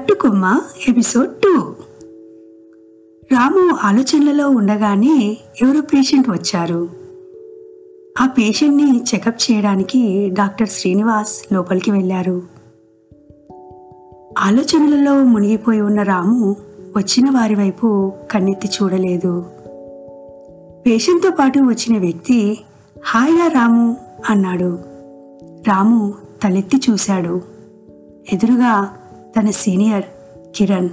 [0.00, 1.74] పట్టుకొమ్మ episode two.
[3.32, 6.88] రాము ఆలోచనలలో ఉండగానే ఎవరో patient వచ్చారు.
[8.20, 12.42] ఆ పేషెంట్ని చెకప్ చేయడానికి డాక్టర్ శ్రీనివాస్ లోపలికి వెళ్ళారు.
[14.38, 16.56] ఆలోచనలలో మునిగిపోయి ఉన్న రాము
[16.96, 19.44] వచ్చిన వారి వైపు కన్నెత్తి చూడలేదు.
[20.86, 22.58] పేషెంట్తో పాటు వచ్చిన వ్యక్తి
[23.04, 23.96] హాయ్గా రాము
[24.30, 24.78] అన్నాడు.
[25.68, 27.40] రాము తలెత్తి చూశాడు.
[28.32, 28.88] ఎదురుగా
[29.38, 30.04] తన సీనియర్
[30.56, 30.88] కిరణ్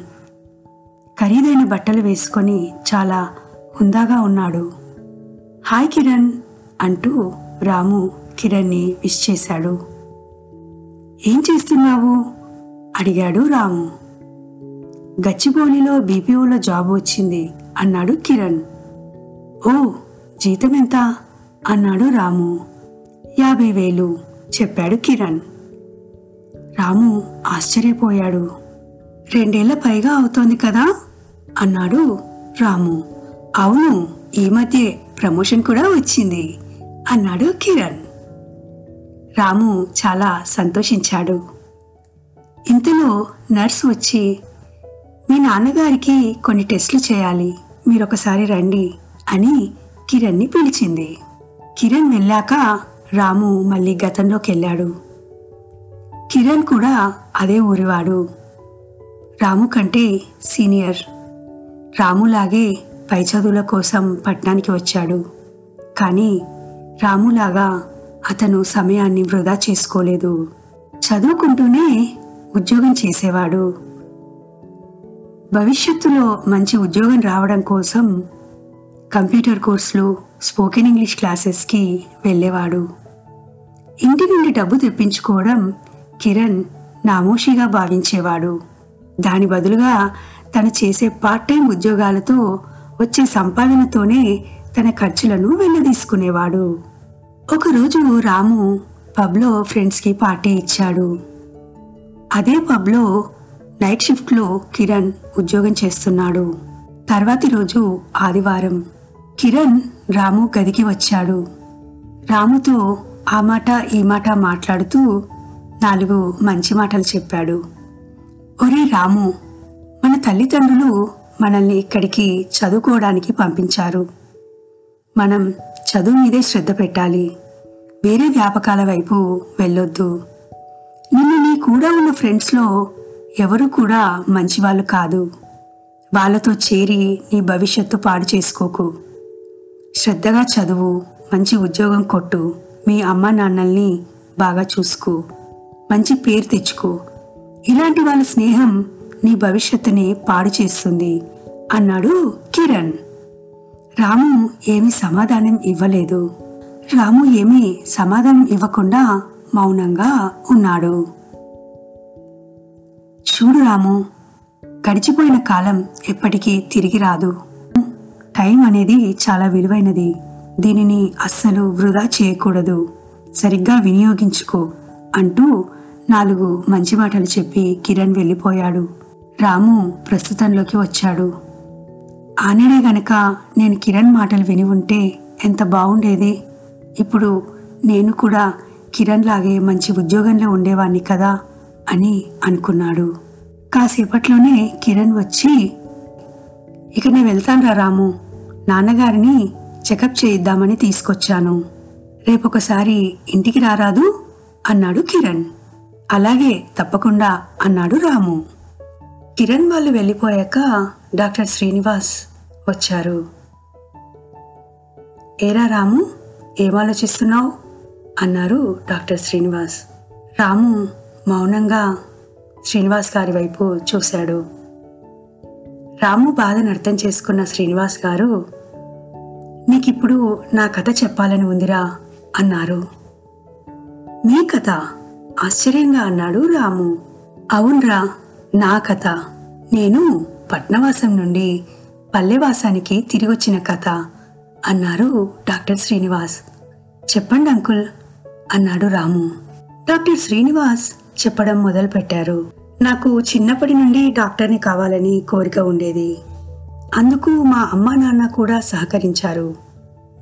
[1.22, 3.30] ఖరీదైన బట్టలు వేసుకొని చాలా
[3.82, 4.72] హుందాగా ఉన్నాడు.
[5.66, 6.32] హాయ్ కిరణ్
[6.82, 7.32] అంటూ
[7.64, 9.80] రాము కిరణ్ని విష్ చేశాడు.
[11.28, 12.26] ఏం చేస్తున్నావు?
[13.00, 13.92] అడిగాడు రాము.
[15.28, 18.60] గచ్చిబౌలిలో బీపీఓలో జాబ్ వచ్చింది అన్నాడు కిరణ్.
[19.70, 19.92] ఓ
[20.42, 21.16] జీతం ఎంత?
[21.68, 22.60] అన్నాడు రాము.
[23.40, 24.18] యాభై వేలు
[24.62, 25.40] చెప్పాడు కిరణ్.
[26.80, 28.52] రాము ఆశ్చర్యపోయాడు.
[29.34, 30.96] రెండేళ్ళ పైగా అవుతోంది కదా?
[31.60, 32.20] అన్నాడు
[32.62, 33.04] రాము.
[33.58, 36.58] అవును ఈ మధ్య ప్రమోషన్ కూడా వచ్చింది
[37.12, 38.00] అన్నాడు కిరణ్.
[39.40, 41.42] రాము చాలా సంతోషించాడు.
[42.70, 44.40] ఇంతలో నర్స్ వచ్చి
[45.30, 47.54] మీ నాన్నగారికి కొన్ని టెస్టులు చేయాలి
[47.88, 48.94] మీరొకసారి రండి
[49.30, 49.72] అని
[50.10, 51.18] కిరణ్ని పిలిచింది.
[51.78, 52.80] కిరణ్ వెళ్ళాక
[53.14, 55.07] రాము మళ్ళీ గతంలోకి వెళ్ళాడు
[56.32, 58.30] కిరణ్ కూడా అదే ఊరివాడు.
[59.44, 60.98] రాము కంటే సీనియర్.
[62.00, 62.78] రాములాగే
[63.12, 65.26] పై చదువుల కోసం పట్టణానికి వచ్చాడు.
[65.98, 66.42] కానీ
[67.04, 67.84] రాములాగా
[68.30, 70.48] అతను సమయాన్ని వృధా చేసుకోలేదు.
[70.96, 72.18] చదువుకుంటూనే
[72.56, 73.74] ఉద్యోగం చేసేవాడు.
[75.54, 78.24] భవిష్యత్తులో మంచి ఉద్యోగం రావడం కోసం
[79.14, 82.90] కంప్యూటర్ కోర్సులు స్పోకెన్ ఇంగ్లీష్ క్లాసెస్కి వెళ్ళేవాడు.
[84.04, 85.74] ఇంటి నుండి డబ్బు తెప్పించుకోవడం
[86.22, 86.64] కిరణ్
[87.06, 88.60] నామోషిగా భావించేవాడు.
[89.20, 90.12] దాని బదులుగా
[90.56, 92.60] తను చేసే పార్ట్ టైం ఉద్యోగాలతో
[93.02, 94.46] వచ్చే సంపాదనతోనే
[94.80, 96.80] తన ఖర్చులను వెళ్ళదీసుకునేవాడు
[97.54, 98.80] ఒకరోజు రాము
[99.20, 101.20] పబ్లో ఫ్రెండ్స్కి పార్టీ ఇచ్చాడు.
[102.36, 103.24] అదే పబ్లో
[103.82, 106.58] నైట్ షిఫ్ట్లో కిరణ్ ఉద్యోగం చేస్తున్నాడు.
[107.10, 108.86] తర్వాతి రోజు ఆదివారం
[109.40, 111.48] కిరణ్ రాము గదికి వచ్చాడు.
[112.30, 112.98] రాముతో
[113.34, 115.24] ఆ మాట ఈ మాట మాట్లాడుతూ
[115.84, 117.64] నాలుగు మంచి మాటలు చెప్పాడు.
[118.64, 119.34] ఒరే రాము
[120.06, 121.10] మన తల్లిదండ్రులు
[121.42, 124.08] మనల్ని ఇక్కడికి చదువుకోవడానికి పంపించారు.
[125.18, 125.54] మనం
[125.92, 127.38] చదువు మీదే శ్రద్ధ పెట్టాలి.
[128.06, 130.24] వేరే వ్యాపకాల వైపు వెళ్ళొద్దు.
[131.14, 132.90] నిన్ను నీ కూడా ఉన్న ఫ్రెండ్స్లో
[133.40, 135.32] ఎవరు కూడా మంచివాళ్ళు కాదు.
[136.16, 138.94] వాళ్ళతో చేరి నీ భవిష్యత్తు పాడు చేసుకోకు.
[139.96, 141.02] శ్రద్ధగా చదువు
[141.34, 142.56] మంచి ఉద్యోగం కొట్టు.
[142.88, 144.04] మీ అమ్మ నాన్నల్ని
[144.40, 145.24] బాగా చూసుకో.
[145.92, 147.00] మంచి పేరు తెచ్చుకో.
[147.70, 148.86] ఇలాంటి వాళ్ళ స్నేహం
[149.24, 151.22] నీ భవిష్యత్తుని పాడు చేస్తుంది
[151.74, 152.94] అన్నాడు కిరణ్.
[154.00, 156.32] రాము ఏమీ సమాధానం ఇవ్వలేదు.
[156.94, 159.22] రాము ఏమీ సమాధానం ఇవ్వకుండా
[159.56, 161.08] మౌనంగా ఉన్నాడు.
[163.20, 164.06] చూడు రాము
[164.90, 167.36] గడిచిపోయిన కాలం ఎప్పటికీ తిరిగి రాదు.
[168.38, 170.16] టైం అనేది చాలా విలువైనది.
[170.60, 172.90] దీనిని అస్సలు వృధా చేయకూడదు.
[173.36, 174.72] సరిగ్గా వినియోగించుకో
[175.16, 175.66] అంటూ
[176.10, 178.90] నాలుగు మంచి మాటలు చెప్పి కిరణ్ వెళ్ళిపోయాడు.
[179.42, 181.34] రాము ప్రస్తుతంలోకి వచ్చాడు.
[182.42, 186.44] ఆనడే గనక నేను కిరణ్ మాటలు విని ఉంటే ఎంత బాగుండేది
[187.00, 187.44] ఇప్పుడు
[187.86, 188.54] నేను కూడా
[188.96, 191.40] కిరణ్ లాగే మంచి ఉద్యోగంలో ఉండేవాణ్ణి కదా
[191.92, 193.16] అని అనుకున్నాడు.
[193.74, 195.72] కాసేపట్లోనే కిరణ్ వచ్చి
[196.98, 198.14] ఇక నేను వెళ్తానురా రాము
[198.70, 199.50] నాన్నగారిని
[199.92, 201.64] చెకప్ చేయిద్దామని తీసుకొచ్చాను.
[202.28, 204.20] రేపొకసారి ఇంటికి రారాదు?
[204.70, 205.44] అన్నాడు కిరణ్.
[206.12, 208.46] అలాగే తప్పకుండా అన్నాడు రాము.
[209.38, 212.28] కిరణ్ వాళ్ళు వెళ్ళిపోయాక డాక్టర్ శ్రీనివాస్
[212.70, 213.26] వచ్చారు.
[215.44, 216.06] ఏరా రాము
[216.60, 217.54] ఏం ఆలోచిస్తున్నావు?
[218.22, 219.82] అన్నారు డాక్టర్ శ్రీనివాస్.
[220.40, 220.88] రాము
[221.28, 221.98] మౌనంగా
[222.66, 224.46] శ్రీనివాస్ గారి వైపు చూశాడు.
[226.04, 228.46] రాము బాధను అర్థం చేసుకున్న శ్రీనివాస్ గారు
[229.70, 231.96] నీకిప్పుడు నా కథ చెప్పాలని ఉందిరా
[232.36, 232.88] అన్నారు.
[234.26, 234.70] మీ కథ?
[235.44, 236.98] ఆశ్చర్యంగా అన్నాడు రాము.
[237.52, 238.10] అవునరా
[238.56, 239.08] నా కథ.
[239.74, 241.64] నేను పట్నవాసం నుండి
[242.16, 244.06] పల్లెవాసానికి తిరిగొచ్చిన కథ
[244.66, 246.38] అన్నారు డాక్టర్ శ్రీనివాస్.
[247.18, 247.86] చెప్పండి అంకుల్
[248.54, 249.32] అన్నాడు రాము.
[249.90, 250.92] డాక్టర్ శ్రీనివాస్
[251.28, 252.52] చెప్పడం మొదలుపెట్టారు.
[252.82, 256.18] నాకు చిన్నప్పటి నుండి డాక్టర్ని కావాలని కోరిక ఉండేది.
[256.96, 259.56] అందుకు మా అమ్మా నాన్న కూడా సహకరించారు.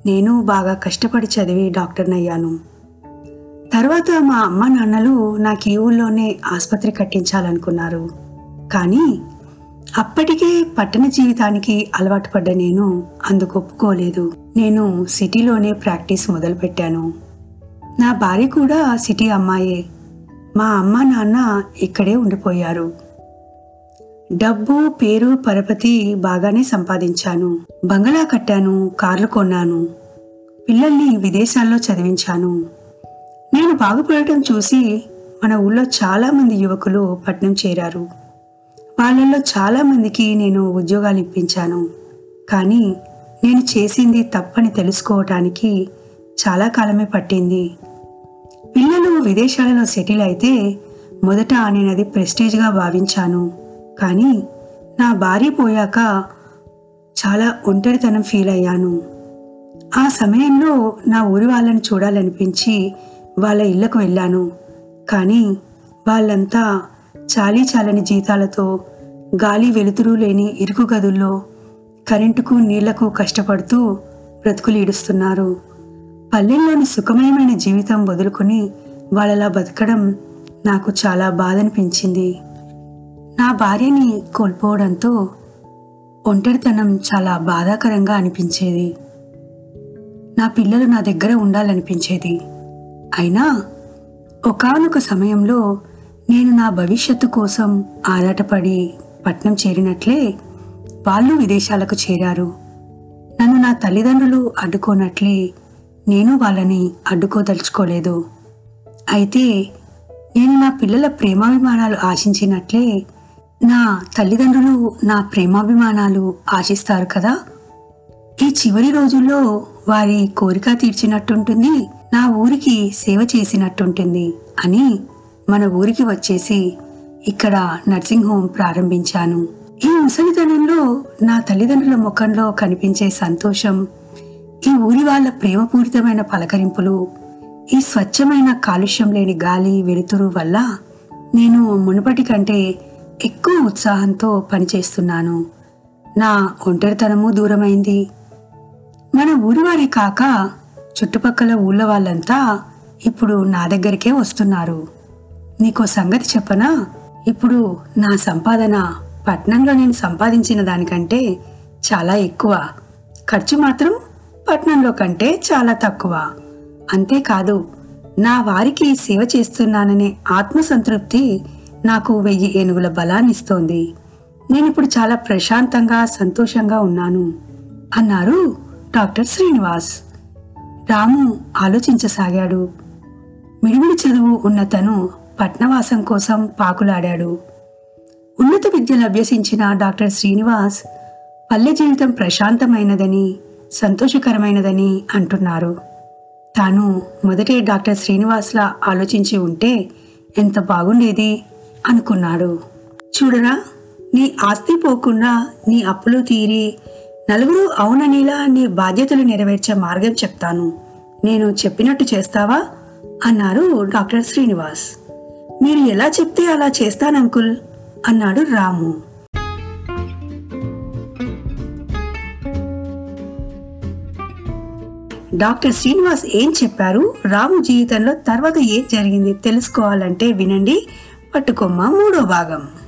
[0.05, 2.74] నేను బాగా కష్టపడి చదివి డాక్టర్ని అయ్యాను
[3.75, 8.09] తర్వాత మా అమ్మ నాన్నలు నాకు ఈ ఊళ్ళోనే ఆసుపత్రి కట్టించాలనుకున్నారు.
[8.71, 9.21] కానీ
[9.97, 14.33] అప్పటికే పట్టణ జీవితానికి అలవాటు పడ్డ నేను అందుకు ఒప్పుకోలేదు.
[14.57, 17.13] నేను సిటీలోనే ప్రాక్టీస్ మొదలుపెట్టాను.
[17.99, 19.85] నా భార్య కూడా సిటీ అమ్మాయే.
[20.57, 22.93] మా అమ్మ నాన్న ఇక్కడే ఉండిపోయారు.
[24.33, 27.59] డబ్బు పేరు పరపతి బాగానే సంపాదించాను.
[27.85, 29.87] బంగళా కట్టాను కార్లు కొన్నాను.
[30.69, 32.84] పిల్లల్ని విదేశాల్లో చదివించాను.
[33.55, 35.03] నేను బాగుపడటం చూసి
[35.43, 38.07] మన ఊళ్ళో చాలామంది యువకులు పట్నం చేరారు.
[38.99, 41.87] వాళ్ళల్లో చాలామందికి నేను ఉద్యోగాలు ఇప్పించాను.
[42.49, 42.95] కానీ
[43.43, 45.89] నేను చేసింది తప్పని తెలుసుకోవటానికి
[46.47, 47.71] చాలా కాలమే పట్టింది.
[48.75, 50.77] పిల్లలు విదేశాలలో సెటిల్ అయితే
[51.23, 53.51] మొదట నేను అది ప్రెస్టేజ్గా భావించాను.
[53.99, 54.43] కానీ
[54.99, 56.23] నా భార్య పోయాక
[57.25, 59.01] చాలా ఒంటరితనం ఫీల్ అయ్యాను.
[59.97, 62.95] ఆ సమయంలో నా ఊరి వాళ్ళని చూడాలనిపించి
[63.39, 64.51] వాళ్ళ ఇళ్ళకు వెళ్ళాను.
[65.09, 65.57] కానీ
[66.07, 66.81] వాళ్ళంతా
[67.19, 68.79] చాలీ చాలని జీతాలతో
[69.35, 71.43] గాలి వెలుతురు లేని ఇరుకు గదుల్లో
[72.07, 73.93] కరెంటుకు నీళ్ళకు కష్టపడుతూ
[74.41, 75.55] బ్రతుకులు ఈడుస్తున్నారు.
[76.33, 78.69] పల్లెల్లోని సుఖమయమైన జీవితం వదులుకొని
[79.13, 80.15] వాళ్ళలా బతకడం
[80.65, 82.39] నాకు చాలా బాధ అనిపించింది
[83.39, 85.29] నా భార్యని కోల్పోవడంతో
[86.27, 88.95] ఒంటరితనం చాలా బాధాకరంగా అనిపించేది.
[90.37, 92.41] నా పిల్లలు నా దగ్గర ఉండాలనిపించేది.
[93.19, 93.61] అయినా
[94.47, 95.77] ఒకనొక సమయంలో
[96.29, 98.93] నేను నా భవిష్యత్తు కోసం ఆరాటపడి
[99.25, 100.33] పట్నం చేరినట్లే
[101.07, 102.53] వాళ్ళు విదేశాలకు చేరారు.
[103.41, 105.49] నన్ను నా తల్లిదండ్రులు అడ్డుకోనట్లే
[106.07, 108.25] నేను వాళ్ళని అడ్డుకోదలుచుకోలేదు.
[109.11, 109.69] అయితే
[110.35, 113.05] నేను నా పిల్లల ప్రేమాభిమానాలు ఆశించినట్లే
[113.63, 117.39] నా తల్లిదండ్రులు నా ప్రేమాభిమానాలు ఆశిస్తారు కదా?
[118.43, 124.33] ఈ చివరి రోజుల్లో వారి కోరిక తీర్చినట్టుంటుంది నా ఊరికి సేవ చేసినట్టుంటుంది
[124.65, 124.99] అని
[125.49, 126.77] మన ఊరికి వచ్చేసి
[127.27, 129.47] ఇక్కడ నర్సింగ్ హోమ్ ప్రారంభించాను.
[129.85, 133.87] ఈ ముసలితనంలో నా తల్లిదండ్రుల ముఖంలో కనిపించే సంతోషం
[134.67, 137.07] ఈ ఊరి వాళ్ళ ప్రేమపూరితమైన పలకరింపులు
[137.73, 140.77] ఈ స్వచ్ఛమైన కాలుష్యం లేని గాలి వెలుతురు వల్ల
[141.35, 142.75] నేను మునుపటి కంటే
[143.25, 145.45] ఎక్కువ ఉత్సాహంతో పనిచేస్తున్నాను.
[146.17, 148.07] నా ఒంటరితనము దూరమైంది.
[149.15, 150.49] మన ఊరివారే కాక
[150.95, 152.59] చుట్టుపక్కల ఊళ్ళ వాళ్ళంతా
[153.05, 154.87] ఇప్పుడు నా దగ్గరికే వస్తున్నారు.
[155.61, 156.85] నీకో సంగతి చెప్పనా?
[157.27, 158.93] ఇప్పుడు నా సంపాదన
[159.27, 161.37] పట్నంలో నేను సంపాదించిన దానికంటే
[161.93, 162.67] చాలా ఎక్కువ.
[163.31, 163.99] ఖర్చు మాత్రం
[164.51, 166.31] పట్నంలో కంటే చాలా తక్కువ.
[166.93, 167.67] అంతేకాదు
[168.19, 171.45] నా వారికి సేవ చేస్తున్నాననే ఆత్మసంతృప్తి
[171.85, 177.33] నాకు వెయ్యి ఏనుగుల బలాన్నిస్తోంది నేనిప్పుడు నేను ఇప్పుడు చాలా ప్రశాంతంగా సంతోషంగా ఉన్నాను
[177.97, 178.57] అన్నారు
[178.95, 180.04] డాక్టర్ శ్రీనివాస్.
[180.89, 182.69] రాము ఆలోచించసాగాడు.
[183.63, 185.09] మిడిమిడి చదువు ఉన్న తను
[185.39, 187.39] పట్నవాసం కోసం పాకులాడాడు.
[188.39, 190.83] ఉన్నత విద్య అభ్యసించిన డాక్టర్ శ్రీనివాస్
[191.51, 193.35] పల్లె జీవితం ప్రశాంతమైనదని
[193.71, 195.77] సంతోషకరమైనదని అంటున్నారు.
[196.57, 199.89] తాను మొదటే డాక్టర్ శ్రీనివాస్లా ఆలోచించి ఉంటే
[200.37, 201.43] ఎంత బాగుండేది
[201.87, 202.59] అనుకున్నాడు.
[203.17, 203.63] చూడరా
[204.13, 206.75] నీ ఆస్తి పోకుండా నీ అప్పులు తీరి
[207.31, 210.73] నలుగురు అవుననిలా నీ బాధ్యతలు నెరవేర్చే మార్గం చెప్తాను.
[211.25, 212.61] నేను చెప్పినట్టు చేస్తావా?
[213.25, 215.13] అన్నారు డాక్టర్ శ్రీనివాస్.
[215.63, 217.55] మీరు ఎలా చెప్తే అలా చేస్తాను అంకుల్?
[218.07, 218.93] అన్నాడు రాము.
[225.35, 227.13] డాక్టర్ శ్రీనివాస్ ఏం చెప్పారు?
[227.31, 230.87] రాము జీవితంలో తర్వాత ఏం జరిగింది తెలుసుకోవాలంటే వినండి.
[231.35, 232.84] పట్టుకొమ్మ మూడో భాగం.